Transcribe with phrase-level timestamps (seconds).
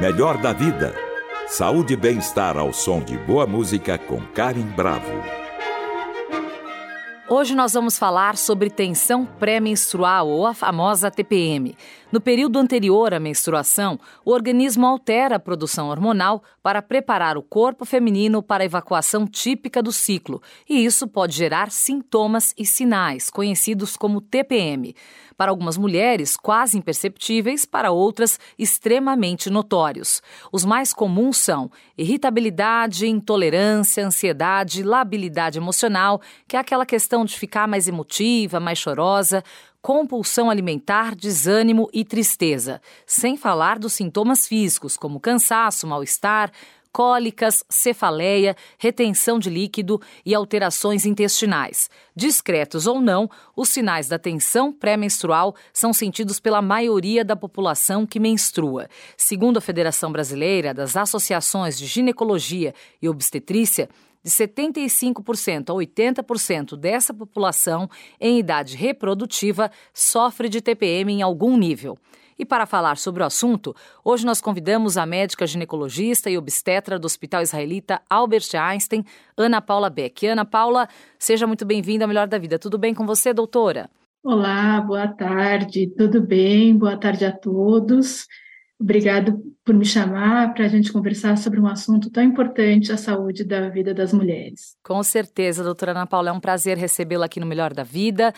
[0.00, 0.94] Melhor da vida.
[1.48, 5.10] Saúde e bem-estar ao som de boa música com Karen Bravo.
[7.28, 11.76] Hoje nós vamos falar sobre tensão pré-menstrual ou a famosa TPM.
[12.12, 17.84] No período anterior à menstruação, o organismo altera a produção hormonal para preparar o corpo
[17.84, 23.94] feminino para a evacuação típica do ciclo, e isso pode gerar sintomas e sinais, conhecidos
[23.94, 24.94] como TPM.
[25.38, 30.20] Para algumas mulheres, quase imperceptíveis, para outras, extremamente notórios.
[30.50, 37.68] Os mais comuns são irritabilidade, intolerância, ansiedade, labilidade emocional, que é aquela questão de ficar
[37.68, 39.44] mais emotiva, mais chorosa,
[39.80, 46.50] compulsão alimentar, desânimo e tristeza, sem falar dos sintomas físicos, como cansaço, mal-estar,
[46.92, 51.88] cólicas, cefaleia, retenção de líquido e alterações intestinais.
[52.14, 58.20] Discretos ou não, os sinais da tensão pré-menstrual são sentidos pela maioria da população que
[58.20, 58.88] menstrua.
[59.16, 63.88] Segundo a Federação Brasileira das Associações de Ginecologia e Obstetrícia,
[64.22, 67.88] de 75% a 80% dessa população
[68.20, 71.98] em idade reprodutiva sofre de TPM em algum nível.
[72.38, 77.06] E para falar sobre o assunto, hoje nós convidamos a médica ginecologista e obstetra do
[77.06, 79.04] Hospital Israelita Albert Einstein,
[79.36, 80.24] Ana Paula Beck.
[80.24, 82.56] Ana Paula, seja muito bem-vinda ao Melhor da Vida.
[82.56, 83.90] Tudo bem com você, doutora?
[84.22, 86.76] Olá, boa tarde, tudo bem?
[86.76, 88.28] Boa tarde a todos.
[88.80, 93.42] Obrigado por me chamar para a gente conversar sobre um assunto tão importante, a saúde
[93.42, 94.76] da vida das mulheres.
[94.84, 98.32] Com certeza, doutora Ana Paula, é um prazer recebê-la aqui no Melhor da Vida.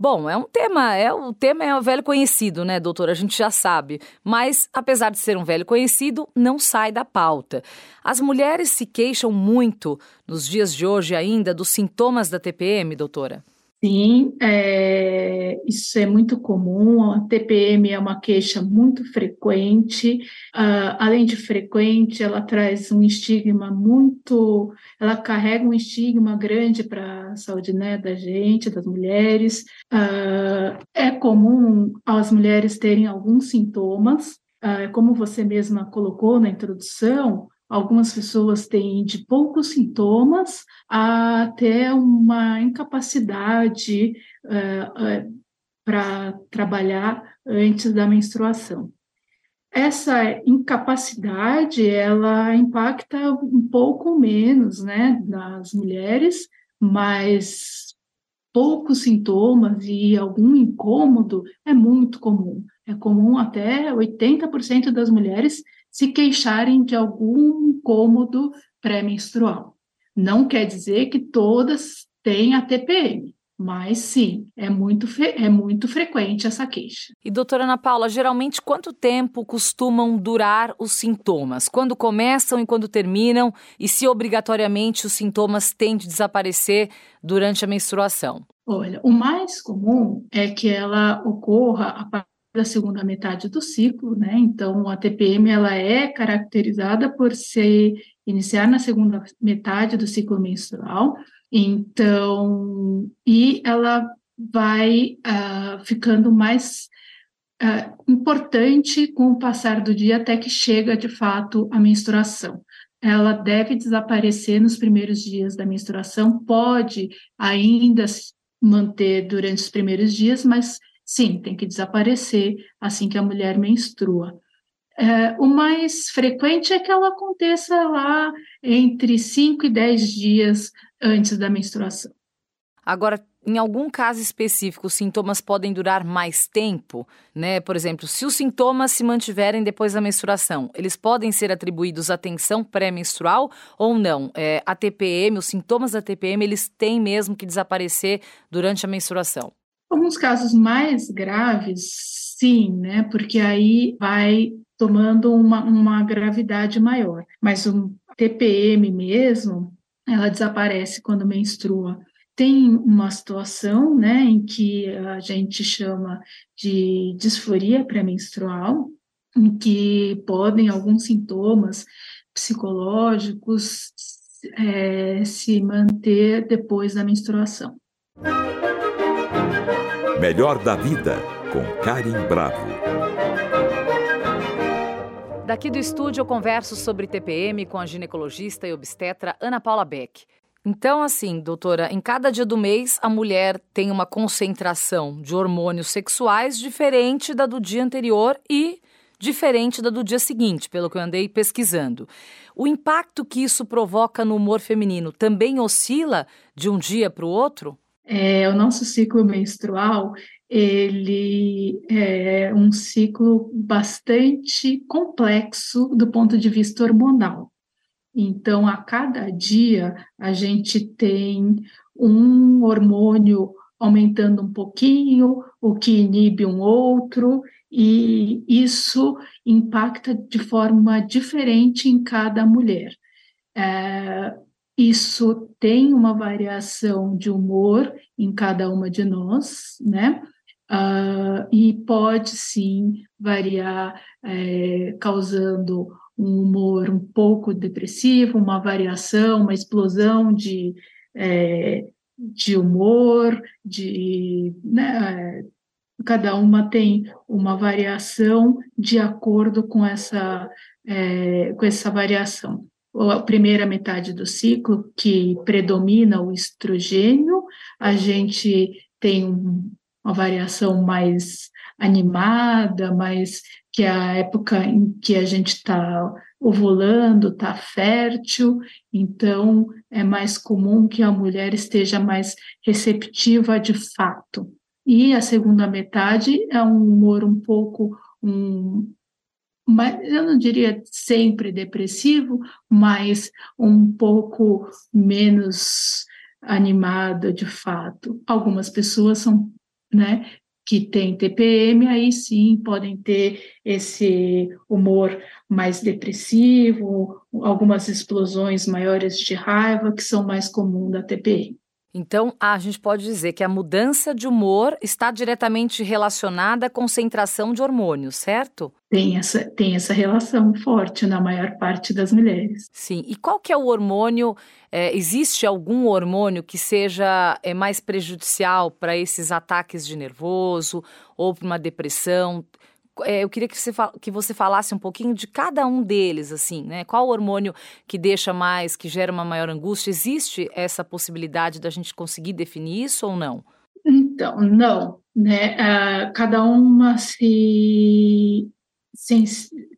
[0.00, 3.10] Bom, é um tema, é o tema é um velho conhecido, né, doutora?
[3.10, 4.00] A gente já sabe.
[4.22, 7.64] Mas, apesar de ser um velho conhecido, não sai da pauta.
[8.04, 13.44] As mulheres se queixam muito, nos dias de hoje ainda, dos sintomas da TPM, doutora?
[13.82, 17.12] Sim, é, isso é muito comum.
[17.12, 20.18] A TPM é uma queixa muito frequente.
[20.52, 24.74] Uh, além de frequente, ela traz um estigma muito.
[24.98, 29.64] Ela carrega um estigma grande para a saúde né, da gente, das mulheres.
[29.92, 34.40] Uh, é comum as mulheres terem alguns sintomas.
[34.64, 42.60] Uh, como você mesma colocou na introdução, Algumas pessoas têm de poucos sintomas até uma
[42.60, 44.14] incapacidade
[44.46, 45.42] uh, uh,
[45.84, 48.90] para trabalhar antes da menstruação.
[49.70, 56.48] Essa incapacidade, ela impacta um pouco menos, né, nas mulheres,
[56.80, 57.94] mas
[58.52, 62.64] poucos sintomas e algum incômodo é muito comum.
[62.86, 65.62] É comum até 80% das mulheres
[65.98, 69.74] se queixarem de algum incômodo pré-menstrual.
[70.14, 76.46] Não quer dizer que todas têm a TPM, mas sim, é muito, é muito frequente
[76.46, 77.12] essa queixa.
[77.24, 81.68] E doutora Ana Paula, geralmente quanto tempo costumam durar os sintomas?
[81.68, 83.52] Quando começam e quando terminam?
[83.76, 88.46] E se obrigatoriamente os sintomas têm de desaparecer durante a menstruação?
[88.64, 94.34] Olha, o mais comum é que ela ocorra a da segunda metade do ciclo, né?
[94.36, 97.94] Então, a TPM ela é caracterizada por se
[98.26, 101.16] iniciar na segunda metade do ciclo menstrual.
[101.52, 106.88] Então, e ela vai uh, ficando mais
[107.62, 112.62] uh, importante com o passar do dia até que chega de fato a menstruação.
[113.00, 117.08] Ela deve desaparecer nos primeiros dias da menstruação, pode
[117.38, 118.04] ainda
[118.60, 124.38] manter durante os primeiros dias, mas Sim, tem que desaparecer assim que a mulher menstrua.
[124.98, 128.30] É, o mais frequente é que ela aconteça lá
[128.62, 130.70] entre 5 e 10 dias
[131.00, 132.12] antes da menstruação.
[132.84, 137.58] Agora, em algum caso específico, os sintomas podem durar mais tempo, né?
[137.58, 142.18] Por exemplo, se os sintomas se mantiverem depois da menstruação, eles podem ser atribuídos à
[142.18, 144.30] tensão pré-menstrual ou não?
[144.36, 148.20] É, a TPM, os sintomas da TPM, eles têm mesmo que desaparecer
[148.50, 149.54] durante a menstruação?
[149.90, 153.02] Alguns casos mais graves, sim, né?
[153.04, 157.24] Porque aí vai tomando uma, uma gravidade maior.
[157.40, 159.74] Mas o TPM mesmo,
[160.06, 162.00] ela desaparece quando menstrua.
[162.36, 166.20] Tem uma situação, né, em que a gente chama
[166.56, 168.90] de disforia pré-menstrual,
[169.36, 171.84] em que podem alguns sintomas
[172.32, 173.92] psicológicos
[174.56, 177.76] é, se manter depois da menstruação.
[180.20, 181.16] Melhor da Vida,
[181.52, 182.66] com Karim Bravo.
[185.46, 190.24] Daqui do estúdio eu converso sobre TPM com a ginecologista e obstetra Ana Paula Beck.
[190.66, 195.86] Então, assim, doutora, em cada dia do mês a mulher tem uma concentração de hormônios
[195.86, 198.82] sexuais diferente da do dia anterior e
[199.20, 202.08] diferente da do dia seguinte, pelo que eu andei pesquisando.
[202.56, 206.26] O impacto que isso provoca no humor feminino também oscila
[206.56, 207.78] de um dia para o outro?
[208.10, 210.14] É, o nosso ciclo menstrual
[210.48, 217.52] ele é um ciclo bastante complexo do ponto de vista hormonal.
[218.14, 221.56] Então, a cada dia, a gente tem
[221.94, 230.98] um hormônio aumentando um pouquinho, o que inibe um outro, e isso impacta de forma
[231.00, 232.90] diferente em cada mulher.
[233.54, 234.34] É,
[234.78, 240.22] isso tem uma variação de humor em cada uma de nós, né?
[240.70, 249.54] Uh, e pode sim variar, é, causando um humor um pouco depressivo, uma variação, uma
[249.54, 250.74] explosão de,
[251.16, 251.84] é,
[252.16, 255.44] de humor, de né,
[256.04, 260.48] cada uma tem uma variação de acordo com essa,
[260.86, 262.67] é, com essa variação.
[262.94, 267.44] A primeira metade do ciclo, que predomina o estrogênio,
[267.78, 269.70] a gente tem um,
[270.04, 273.42] uma variação mais animada, mais
[273.72, 278.58] que é a época em que a gente está ovulando, está fértil,
[278.92, 282.34] então é mais comum que a mulher esteja mais
[282.64, 284.52] receptiva de fato.
[284.86, 288.90] E a segunda metade é um humor um pouco, um,
[289.68, 296.06] mas eu não diria sempre depressivo, mas um pouco menos
[296.40, 298.18] animado de fato.
[298.26, 299.52] Algumas pessoas são
[299.92, 300.24] né,
[300.64, 309.34] que têm TPM, aí sim podem ter esse humor mais depressivo, algumas explosões maiores de
[309.34, 311.57] raiva, que são mais comuns da TPM.
[311.94, 317.52] Então, a gente pode dizer que a mudança de humor está diretamente relacionada à concentração
[317.52, 318.72] de hormônios, certo?
[318.90, 322.68] Tem essa, tem essa relação forte na maior parte das mulheres.
[322.72, 323.02] Sim.
[323.06, 324.36] E qual que é o hormônio?
[324.70, 330.84] É, existe algum hormônio que seja é, mais prejudicial para esses ataques de nervoso
[331.16, 332.44] ou para uma depressão?
[333.04, 336.64] É, eu queria que você, que você falasse um pouquinho de cada um deles, assim,
[336.64, 336.84] né?
[336.84, 337.54] Qual o hormônio
[337.86, 339.90] que deixa mais, que gera uma maior angústia?
[339.90, 343.44] Existe essa possibilidade da gente conseguir definir isso ou não?
[343.86, 345.54] Então, não, né?
[345.54, 348.50] Uh, cada uma se,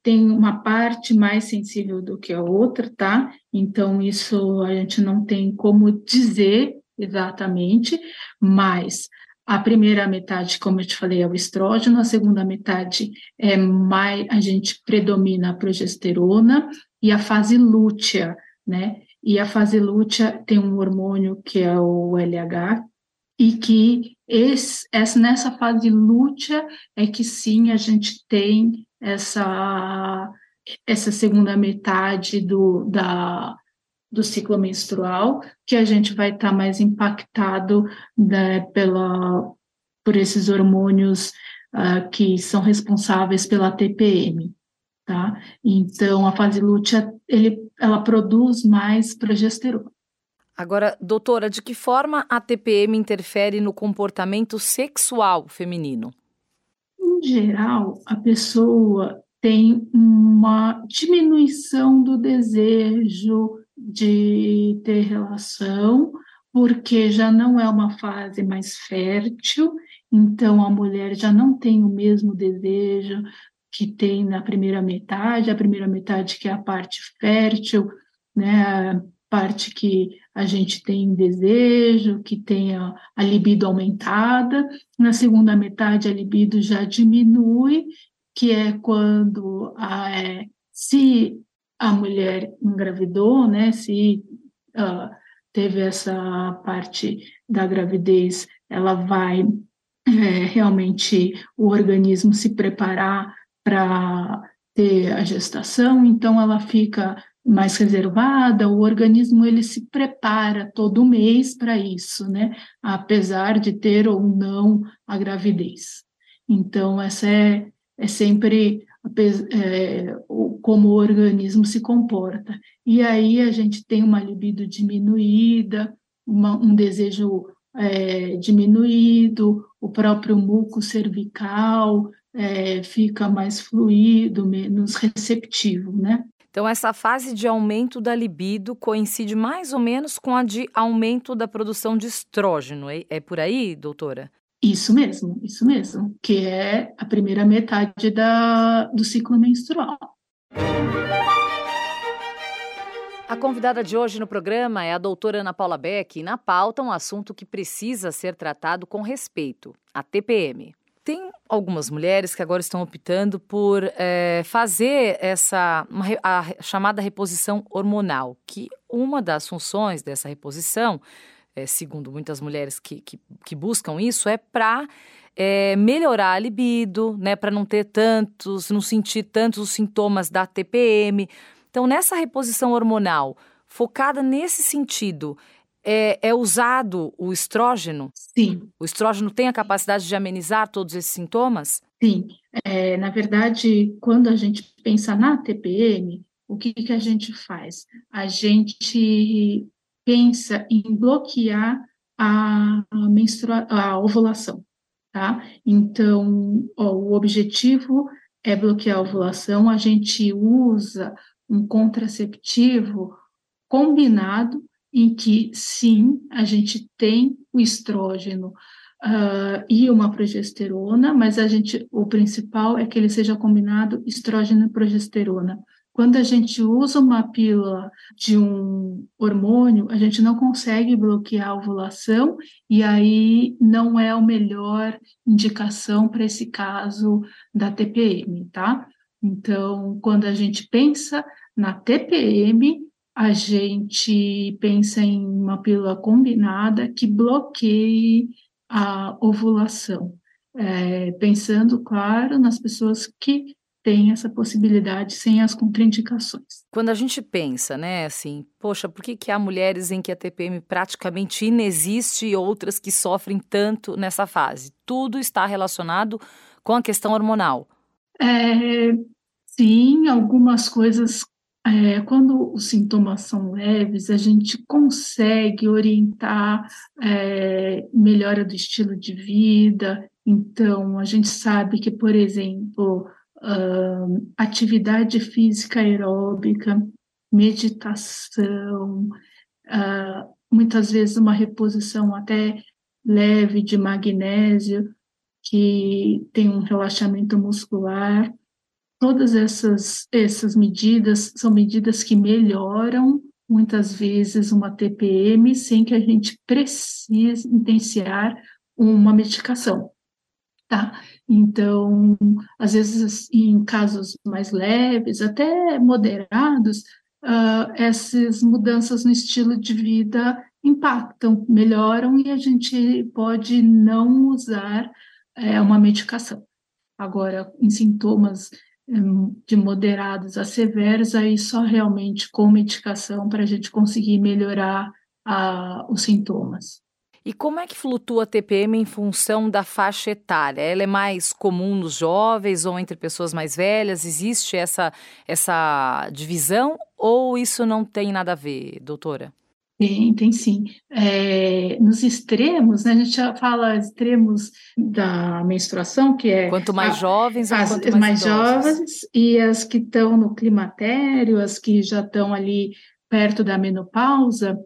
[0.02, 3.32] tem uma parte mais sensível do que a outra, tá?
[3.52, 7.98] Então, isso a gente não tem como dizer exatamente,
[8.40, 9.08] mas
[9.50, 14.24] a primeira metade, como eu te falei, é o estrógeno, a segunda metade é mais
[14.30, 16.70] a gente predomina a progesterona
[17.02, 19.02] e a fase lútea, né?
[19.20, 22.84] E a fase lútea tem um hormônio que é o LH
[23.40, 26.64] e que esse, essa, nessa fase lútea
[26.94, 30.30] é que sim a gente tem essa
[30.86, 33.56] essa segunda metade do, da,
[34.10, 37.84] do ciclo menstrual, que a gente vai estar tá mais impactado
[38.16, 39.52] né, pela,
[40.04, 41.32] por esses hormônios
[41.74, 44.52] uh, que são responsáveis pela TPM.
[45.06, 45.40] Tá?
[45.64, 49.90] Então, a fase lútea, ele, ela produz mais progesterona.
[50.56, 56.12] Agora, doutora, de que forma a TPM interfere no comportamento sexual feminino?
[57.00, 66.12] Em geral, a pessoa tem uma diminuição do desejo, de ter relação,
[66.52, 69.72] porque já não é uma fase mais fértil,
[70.12, 73.22] então a mulher já não tem o mesmo desejo
[73.72, 77.88] que tem na primeira metade, a primeira metade que é a parte fértil,
[78.34, 84.68] né, a parte que a gente tem desejo, que tem a, a libido aumentada,
[84.98, 87.86] na segunda metade a libido já diminui,
[88.34, 91.40] que é quando a, é, se
[91.80, 93.72] a mulher engravidou, né?
[93.72, 94.22] Se
[94.76, 95.10] uh,
[95.50, 97.18] teve essa parte
[97.48, 99.42] da gravidez, ela vai
[100.06, 103.34] é, realmente o organismo se preparar
[103.64, 104.42] para
[104.74, 111.56] ter a gestação, então ela fica mais reservada, o organismo ele se prepara todo mês
[111.56, 112.54] para isso, né?
[112.82, 116.04] Apesar de ter ou não a gravidez.
[116.46, 117.68] Então essa é,
[117.98, 118.86] é sempre
[119.52, 120.14] é,
[120.62, 122.58] como o organismo se comporta.
[122.84, 125.94] E aí a gente tem uma libido diminuída,
[126.26, 135.92] uma, um desejo é, diminuído, o próprio muco cervical é, fica mais fluido, menos receptivo,
[135.92, 136.24] né?
[136.50, 141.34] Então, essa fase de aumento da libido coincide mais ou menos com a de aumento
[141.36, 142.90] da produção de estrógeno.
[142.90, 144.30] É, é por aí, doutora?
[144.62, 149.98] Isso mesmo, isso mesmo, que é a primeira metade da, do ciclo menstrual.
[153.26, 156.82] A convidada de hoje no programa é a doutora Ana Paula Beck e na pauta
[156.82, 160.74] um assunto que precisa ser tratado com respeito, a TPM.
[161.02, 167.64] Tem algumas mulheres que agora estão optando por é, fazer essa uma, a chamada reposição
[167.70, 171.00] hormonal, que uma das funções dessa reposição
[171.54, 174.86] é, segundo muitas mulheres que, que, que buscam isso, é para
[175.36, 180.46] é, melhorar a libido, né, para não ter tantos, não sentir tantos os sintomas da
[180.46, 181.28] TPM.
[181.70, 185.36] Então, nessa reposição hormonal, focada nesse sentido,
[185.84, 188.10] é, é, usado o estrógeno?
[188.14, 188.68] Sim.
[188.78, 191.82] O estrógeno tem a capacidade de amenizar todos esses sintomas?
[192.02, 192.28] Sim.
[192.64, 197.86] É, na verdade, quando a gente pensa na TPM, o que, que a gente faz?
[198.12, 199.68] A gente
[200.10, 201.80] pensa em bloquear
[202.18, 204.64] a, menstrua, a ovulação,
[205.12, 205.40] tá?
[205.64, 208.10] Então, ó, o objetivo
[208.42, 211.14] é bloquear a ovulação, a gente usa
[211.48, 213.16] um contraceptivo
[213.68, 214.60] combinado
[214.92, 221.86] em que, sim, a gente tem o estrógeno uh, e uma progesterona, mas a gente,
[221.88, 225.56] o principal é que ele seja combinado estrógeno e progesterona.
[225.92, 231.54] Quando a gente usa uma pílula de um hormônio, a gente não consegue bloquear a
[231.54, 232.36] ovulação
[232.68, 238.86] e aí não é a melhor indicação para esse caso da TPM, tá?
[239.22, 241.24] Então, quando a gente pensa
[241.56, 242.80] na TPM,
[243.14, 248.30] a gente pensa em uma pílula combinada que bloqueie
[248.68, 250.14] a ovulação,
[250.54, 256.64] é, pensando, claro, nas pessoas que tem essa possibilidade sem as contraindicações.
[256.70, 260.16] Quando a gente pensa, né, assim, poxa, por que, que há mulheres em que a
[260.16, 264.72] TPM praticamente inexiste e outras que sofrem tanto nessa fase?
[264.84, 266.20] Tudo está relacionado
[266.62, 267.68] com a questão hormonal.
[268.20, 268.92] É,
[269.46, 271.24] sim, algumas coisas.
[271.66, 276.66] É, quando os sintomas são leves, a gente consegue orientar
[277.02, 280.06] é, melhora do estilo de vida.
[280.24, 283.06] Então, a gente sabe que, por exemplo,
[283.42, 286.80] uh, atividade física aeróbica,
[287.32, 289.08] meditação,
[289.66, 292.62] uh, muitas vezes uma reposição até
[293.04, 294.94] leve de magnésio,
[295.42, 298.32] que tem um relaxamento muscular.
[298.98, 306.00] Todas essas, essas medidas são medidas que melhoram muitas vezes uma TPM sem que a
[306.00, 308.36] gente precise iniciar
[308.76, 309.90] uma medicação.
[310.70, 311.02] Tá?
[311.28, 312.16] Então,
[312.56, 316.84] às vezes, em casos mais leves, até moderados,
[317.24, 324.88] uh, essas mudanças no estilo de vida impactam, melhoram e a gente pode não usar
[325.36, 326.46] é, uma medicação.
[326.96, 328.50] Agora, em sintomas
[328.86, 334.88] um, de moderados a severos, aí só realmente com medicação para a gente conseguir melhorar
[335.26, 336.80] uh, os sintomas.
[337.24, 340.62] E como é que flutua a TPM em função da faixa etária?
[340.62, 344.06] Ela é mais comum nos jovens ou entre pessoas mais velhas?
[344.06, 344.90] Existe essa,
[345.28, 349.32] essa divisão ou isso não tem nada a ver, doutora?
[349.78, 350.64] Tem, tem sim.
[350.90, 356.50] É, nos extremos, né, a gente já fala extremos da menstruação, que é.
[356.50, 361.40] Quanto mais a, jovens, as quanto mais, mais jovens, e as que estão no climatério,
[361.40, 362.72] as que já estão ali
[363.08, 364.58] perto da menopausa,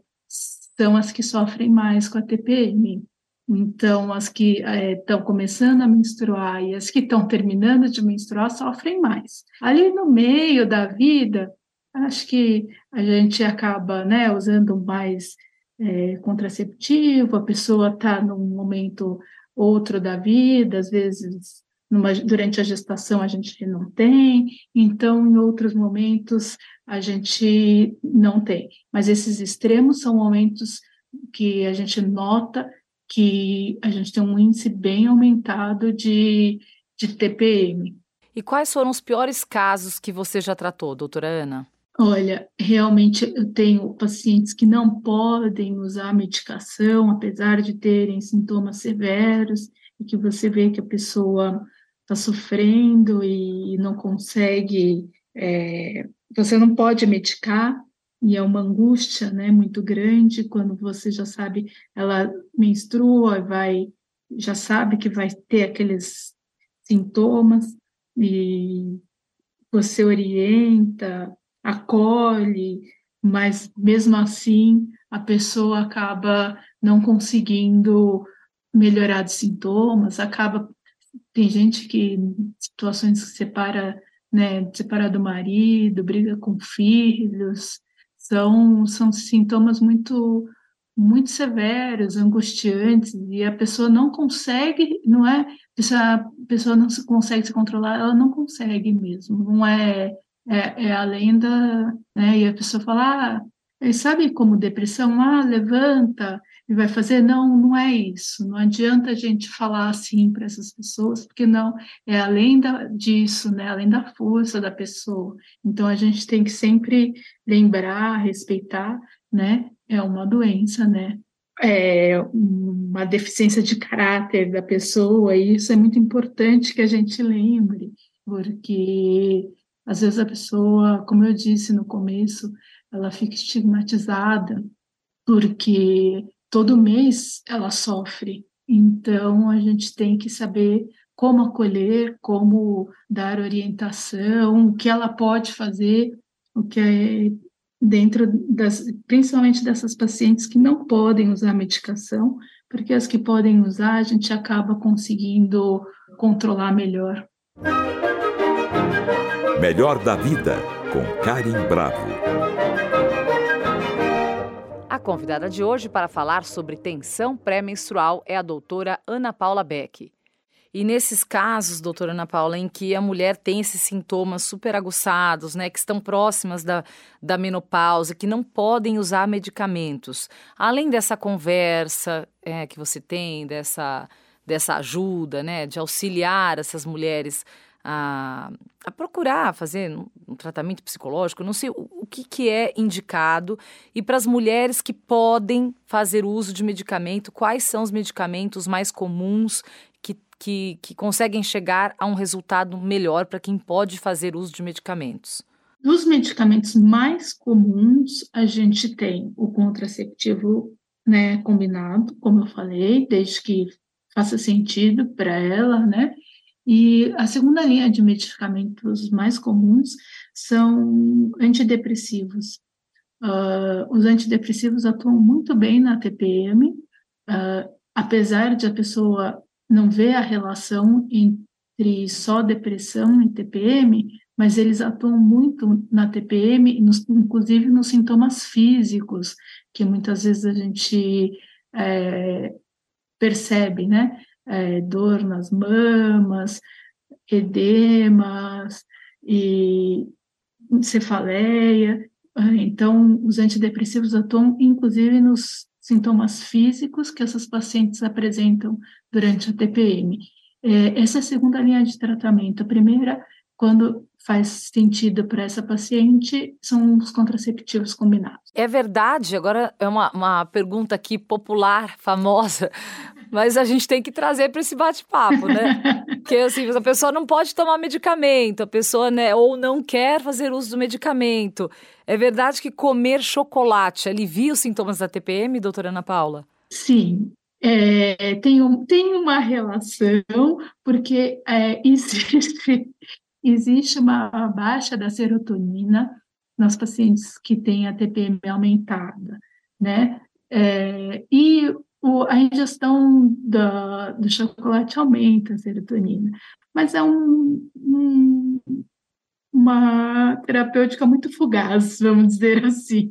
[0.77, 3.03] são as que sofrem mais com a TPM.
[3.49, 8.51] Então, as que estão é, começando a menstruar e as que estão terminando de menstruar
[8.51, 9.45] sofrem mais.
[9.61, 11.53] Ali no meio da vida,
[11.93, 15.37] acho que a gente acaba né, usando mais
[15.79, 19.19] é, contraceptivo, a pessoa está num momento
[19.55, 21.63] outro da vida, às vezes
[21.95, 28.41] numa, durante a gestação a gente não tem, então em outros momentos a gente não
[28.41, 28.69] tem.
[28.93, 30.81] Mas esses extremos são momentos
[31.33, 32.69] que a gente nota
[33.09, 36.59] que a gente tem um índice bem aumentado de,
[36.99, 37.97] de TPM.
[38.35, 41.65] E quais foram os piores casos que você já tratou, doutora Ana?
[41.97, 49.71] Olha, realmente eu tenho pacientes que não podem usar medicação, apesar de terem sintomas severos,
[50.01, 51.65] e que você vê que a pessoa
[52.05, 57.83] está sofrendo e não consegue é, você não pode medicar,
[58.23, 63.89] e é uma angústia né, muito grande quando você já sabe, ela menstrua, vai,
[64.37, 66.35] já sabe que vai ter aqueles
[66.83, 67.77] sintomas,
[68.17, 68.99] e
[69.71, 72.83] você orienta, acolhe,
[73.21, 78.25] mas mesmo assim a pessoa acaba não conseguindo
[78.73, 80.69] melhorar os sintomas, acaba
[81.35, 82.19] tem gente que
[82.59, 84.01] situações que separa,
[84.33, 87.81] né, separa do marido, briga com filhos,
[88.17, 90.49] são são sintomas muito
[90.97, 95.41] muito severos, angustiantes, e a pessoa não consegue, não é?
[95.93, 100.17] A pessoa não se consegue se controlar, ela não consegue mesmo, não é,
[100.49, 101.49] é, é a lenda,
[102.15, 102.39] né?
[102.39, 103.45] E a pessoa fala, ah,
[103.93, 105.21] sabe como depressão?
[105.21, 107.21] Ah, levanta e vai fazer.
[107.21, 108.47] Não, não é isso.
[108.49, 111.75] Não adianta a gente falar assim para essas pessoas, porque não,
[112.07, 113.69] é além da, disso, né?
[113.69, 115.37] Além da força da pessoa.
[115.65, 117.13] Então a gente tem que sempre
[117.47, 118.99] lembrar, respeitar,
[119.33, 119.71] né?
[119.89, 121.19] é uma doença, né?
[121.63, 127.23] É uma deficiência de caráter da pessoa, e isso é muito importante que a gente
[127.23, 127.93] lembre,
[128.25, 129.49] porque
[129.87, 132.53] às vezes a pessoa, como eu disse no começo,
[132.95, 134.65] ela fica estigmatizada,
[135.27, 138.47] porque todo mês ela sofre.
[138.69, 140.87] Então a gente tem que saber
[141.17, 146.17] como acolher, como dar orientação, o que ela pode fazer,
[146.55, 147.33] o que é
[147.81, 152.39] dentro das, principalmente dessas pacientes que não podem usar medicação,
[152.71, 155.85] porque as que podem usar a gente acaba conseguindo
[156.17, 157.27] controlar melhor.
[159.61, 160.57] Melhor da vida
[160.93, 162.64] com Karim Bravo.
[165.05, 170.11] Convidada de hoje para falar sobre tensão pré-menstrual é a doutora Ana Paula Beck.
[170.73, 175.55] E nesses casos, doutora Ana Paula, em que a mulher tem esses sintomas super aguçados,
[175.55, 176.83] né, que estão próximas da,
[177.23, 184.09] da menopausa, que não podem usar medicamentos, além dessa conversa é, que você tem, dessa,
[184.47, 187.45] dessa ajuda, né, de auxiliar essas mulheres
[187.85, 188.51] a,
[188.85, 189.95] a procurar fazer
[190.27, 193.59] um, tratamento psicológico, não sei o, o que, que é indicado,
[193.95, 198.91] e para as mulheres que podem fazer uso de medicamento, quais são os medicamentos mais
[198.91, 199.63] comuns
[200.45, 205.43] que, que conseguem chegar a um resultado melhor para quem pode fazer uso de medicamentos?
[205.83, 210.75] Dos medicamentos mais comuns, a gente tem o contraceptivo
[211.07, 213.67] né, combinado, como eu falei, desde que
[214.15, 216.15] faça sentido para ela, né?
[216.67, 219.97] E a segunda linha de medicamentos mais comuns
[220.35, 222.59] são antidepressivos.
[223.23, 226.75] Uh, os antidepressivos atuam muito bem na TPM, uh,
[227.29, 234.59] ah, apesar de a pessoa não vê a relação entre só depressão e TPM, mas
[234.59, 239.37] eles atuam muito na TPM, nos, inclusive nos sintomas físicos,
[239.73, 241.31] que muitas vezes a gente
[241.75, 242.55] é,
[243.19, 244.21] percebe, né?
[244.47, 246.61] É, dor nas mamas,
[247.31, 248.85] edemas
[249.23, 250.07] e
[250.83, 252.09] cefaleia.
[252.59, 258.79] Então, os antidepressivos atuam inclusive nos sintomas físicos que essas pacientes apresentam
[259.13, 260.19] durante a TPM.
[260.63, 262.63] É, essa é a segunda linha de tratamento.
[262.63, 263.23] A primeira,
[263.55, 268.51] quando faz sentido para essa paciente, são os contraceptivos combinados.
[268.55, 272.71] É verdade, agora é uma, uma pergunta aqui popular, famosa,
[273.31, 276.05] mas a gente tem que trazer para esse bate-papo, né?
[276.23, 280.53] Porque assim, a pessoa não pode tomar medicamento, a pessoa, né, ou não quer fazer
[280.53, 281.71] uso do medicamento.
[282.07, 286.47] É verdade que comer chocolate alivia os sintomas da TPM, doutora Ana Paula?
[286.71, 292.91] Sim, é, tem, um, tem uma relação, porque é, existe,
[293.43, 296.11] existe uma baixa da serotonina
[296.59, 299.39] nas pacientes que têm a TPM aumentada,
[299.81, 300.21] né?
[300.51, 301.75] É, e
[302.05, 306.31] o, a ingestão da, do chocolate aumenta a serotonina,
[306.75, 308.61] mas é um, um
[309.51, 313.09] uma terapêutica muito fugaz, vamos dizer assim.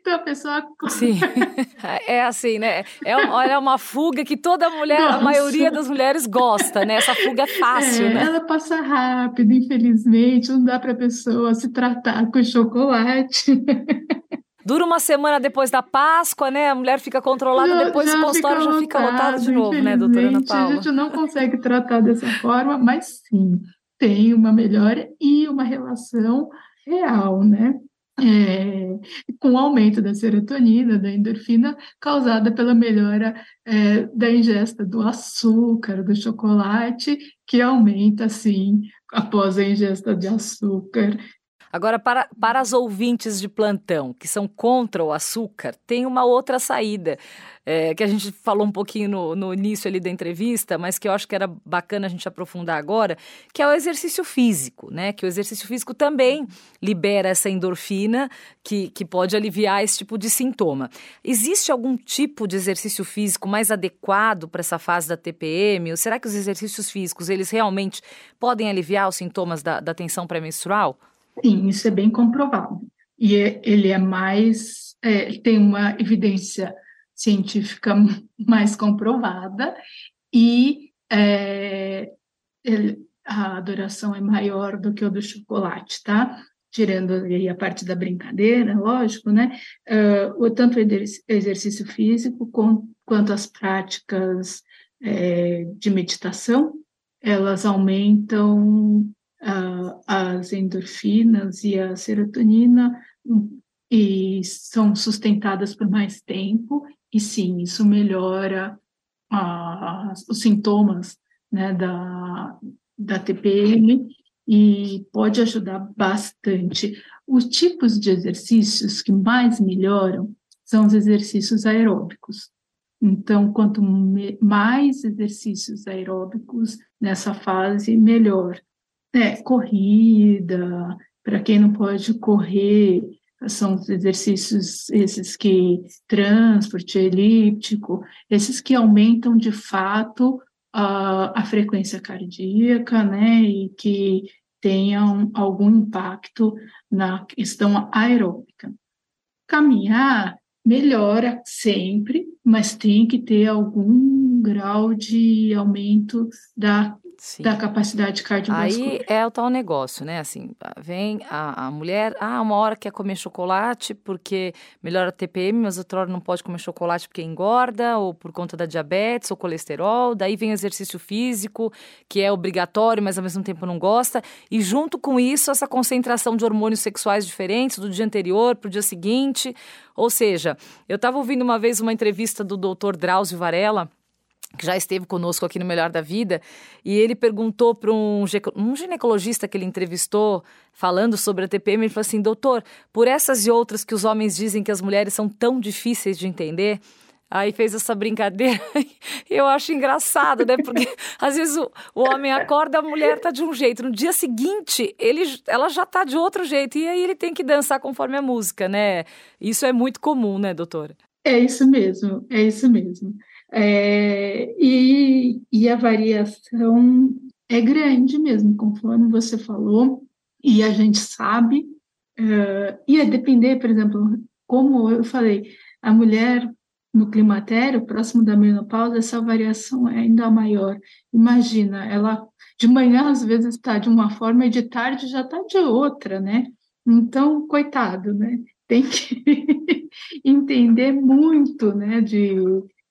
[0.00, 0.66] Então a pessoa.
[0.88, 1.20] Sim,
[2.08, 2.82] é assim, né?
[3.04, 5.18] É uma, é uma fuga que toda mulher, Nossa.
[5.18, 6.96] a maioria das mulheres gosta, né?
[6.96, 8.22] Essa fuga é fácil, é, né?
[8.24, 13.52] Ela passa rápido, infelizmente, não dá para a pessoa se tratar com chocolate.
[14.66, 16.70] Dura uma semana depois da Páscoa, né?
[16.70, 20.26] A mulher fica controlada, já, depois o consultório já fica lotado de novo, né, doutora
[20.26, 20.72] Ana Paula?
[20.72, 23.60] A gente não consegue tratar dessa forma, mas sim,
[23.96, 26.48] tem uma melhora e uma relação
[26.84, 27.78] real, né?
[28.18, 28.98] É,
[29.38, 36.02] com o aumento da serotonina, da endorfina, causada pela melhora é, da ingesta do açúcar,
[36.02, 38.80] do chocolate, que aumenta, sim,
[39.12, 41.16] após a ingesta de açúcar.
[41.72, 46.58] Agora, para, para as ouvintes de plantão que são contra o açúcar, tem uma outra
[46.58, 47.18] saída
[47.66, 51.08] é, que a gente falou um pouquinho no, no, início ali da entrevista, mas que
[51.08, 53.18] eu acho que era bacana a gente aprofundar agora,
[53.52, 55.12] que é o exercício físico, né?
[55.12, 56.46] Que o exercício físico também
[56.80, 58.30] libera essa endorfina
[58.62, 60.88] que, que pode aliviar esse tipo de sintoma.
[61.24, 65.90] Existe algum tipo de exercício físico mais adequado para essa fase da TPM?
[65.90, 68.00] Ou será que os exercícios físicos, eles realmente
[68.38, 70.96] podem aliviar os sintomas da, da tensão pré-menstrual?
[71.44, 72.80] Sim, isso é bem comprovado.
[73.18, 76.74] E é, ele é mais, é, tem uma evidência
[77.14, 77.94] científica
[78.38, 79.74] mais comprovada
[80.32, 82.12] e é,
[82.64, 86.42] ele, a adoração é maior do que o do chocolate, tá?
[86.70, 89.58] Tirando aí a parte da brincadeira, lógico, né?
[89.88, 90.82] Uh, tanto o
[91.28, 94.62] exercício físico com, quanto as práticas
[95.02, 96.74] é, de meditação,
[97.20, 99.10] elas aumentam
[99.42, 103.00] uh, as endorfinas e a serotonina
[103.90, 108.78] e são sustentadas por mais tempo e sim, isso melhora
[109.30, 111.16] ah, os sintomas
[111.50, 112.58] né, da,
[112.98, 114.06] da TPM
[114.46, 117.02] e pode ajudar bastante.
[117.26, 122.50] Os tipos de exercícios que mais melhoram são os exercícios aeróbicos.
[123.00, 123.82] Então, quanto
[124.40, 128.60] mais exercícios aeróbicos nessa fase, melhor.
[129.16, 133.02] É, corrida, para quem não pode correr,
[133.48, 140.38] são os exercícios esses que transporte elíptico, esses que aumentam de fato
[140.70, 144.24] a, a frequência cardíaca, né, e que
[144.60, 146.54] tenham algum impacto
[146.90, 148.70] na questão aeróbica.
[149.46, 157.42] Caminhar melhora sempre, mas tem que ter algum grau de aumento da Sim.
[157.42, 158.90] da capacidade cardiovascular.
[158.90, 160.18] Aí é o tal negócio, né?
[160.20, 164.52] Assim, vem a, a mulher, ah, uma hora quer comer chocolate porque
[164.82, 168.56] melhora a TPM, mas outra hora não pode comer chocolate porque engorda, ou por conta
[168.56, 170.14] da diabetes, ou colesterol.
[170.14, 171.72] Daí vem exercício físico,
[172.08, 174.22] que é obrigatório, mas ao mesmo tempo não gosta.
[174.50, 178.70] E junto com isso, essa concentração de hormônios sexuais diferentes do dia anterior para o
[178.70, 179.54] dia seguinte.
[179.94, 180.56] Ou seja,
[180.88, 183.90] eu estava ouvindo uma vez uma entrevista do doutor Drauzio Varela,
[184.56, 186.40] que já esteve conosco aqui no Melhor da Vida,
[186.84, 190.42] e ele perguntou para um, um, ginecologista que ele entrevistou,
[190.72, 194.36] falando sobre a TPM, ele falou assim: doutor, por essas e outras que os homens
[194.36, 196.80] dizem que as mulheres são tão difíceis de entender.
[197.28, 198.60] Aí fez essa brincadeira,
[199.28, 200.56] eu acho engraçado, né?
[200.56, 200.86] Porque
[201.18, 204.94] às vezes o, o homem acorda, a mulher tá de um jeito, no dia seguinte
[204.96, 208.22] ele, ela já tá de outro jeito, e aí ele tem que dançar conforme a
[208.22, 209.04] música, né?
[209.40, 210.96] Isso é muito comum, né, doutora?
[211.24, 213.12] É isso mesmo, é isso mesmo.
[213.58, 217.08] É, e, e a variação
[217.48, 220.06] é grande mesmo, conforme você falou,
[220.44, 221.66] e a gente sabe,
[222.20, 226.46] uh, ia depender, por exemplo, como eu falei, a mulher
[226.92, 230.78] no climatério, próximo da menopausa, essa variação é ainda maior.
[231.10, 232.26] Imagina, ela
[232.60, 236.20] de manhã às vezes está de uma forma e de tarde já está de outra,
[236.20, 236.46] né?
[236.86, 238.38] Então, coitado, né?
[238.68, 239.24] Tem que
[240.22, 242.02] entender muito, né?
[242.02, 242.34] De,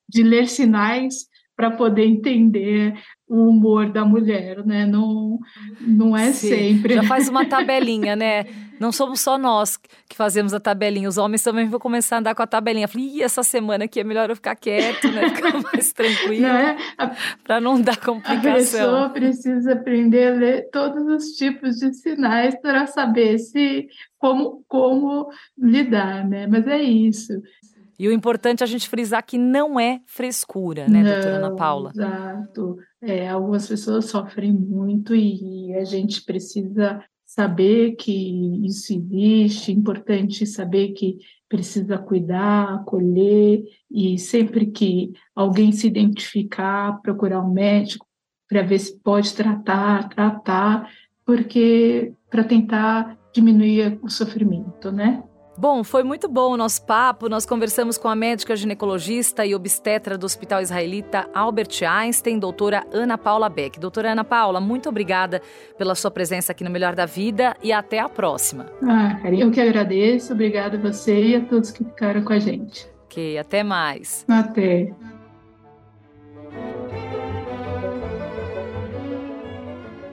[0.08, 2.94] de ler sinais para poder entender
[3.28, 4.86] o humor da mulher, né?
[4.86, 5.40] Não,
[5.80, 6.96] não é Sim, sempre.
[6.96, 8.46] Já faz uma tabelinha, né?
[8.78, 12.36] Não somos só nós que fazemos a tabelinha, os homens também vão começar a andar
[12.36, 12.90] com a tabelinha.
[12.90, 15.30] Falei, essa semana aqui é melhor eu ficar quieto, né?
[15.34, 16.76] Ficar mais tranquilo, é?
[17.42, 18.50] para não dar complicação.
[18.50, 23.88] A pessoa precisa aprender a ler todos os tipos de sinais para saber se
[24.20, 26.46] como, como lidar, né?
[26.46, 27.32] Mas é isso.
[27.98, 31.56] E o importante é a gente frisar que não é frescura, né, não, doutora Ana
[31.56, 31.92] Paula?
[31.94, 32.78] Exato.
[33.02, 40.46] É, algumas pessoas sofrem muito e a gente precisa saber que isso existe, é importante
[40.46, 41.18] saber que
[41.50, 48.06] precisa cuidar, acolher e sempre que alguém se identificar, procurar um médico
[48.48, 50.90] para ver se pode tratar, tratar,
[51.26, 55.24] porque para tentar diminuir o sofrimento, né?
[55.58, 57.30] Bom, foi muito bom o nosso papo.
[57.30, 63.18] Nós conversamos com a médica ginecologista e obstetra do Hospital Israelita Albert Einstein, doutora Ana
[63.18, 63.80] Paula Beck.
[63.80, 65.42] Doutora Ana Paula, muito obrigada
[65.78, 68.66] pela sua presença aqui no Melhor da Vida e até a próxima.
[68.84, 70.34] Ah, eu que agradeço.
[70.34, 72.88] Obrigada a você e a todos que ficaram com a gente.
[73.06, 74.26] Ok, até mais.
[74.28, 74.94] Até.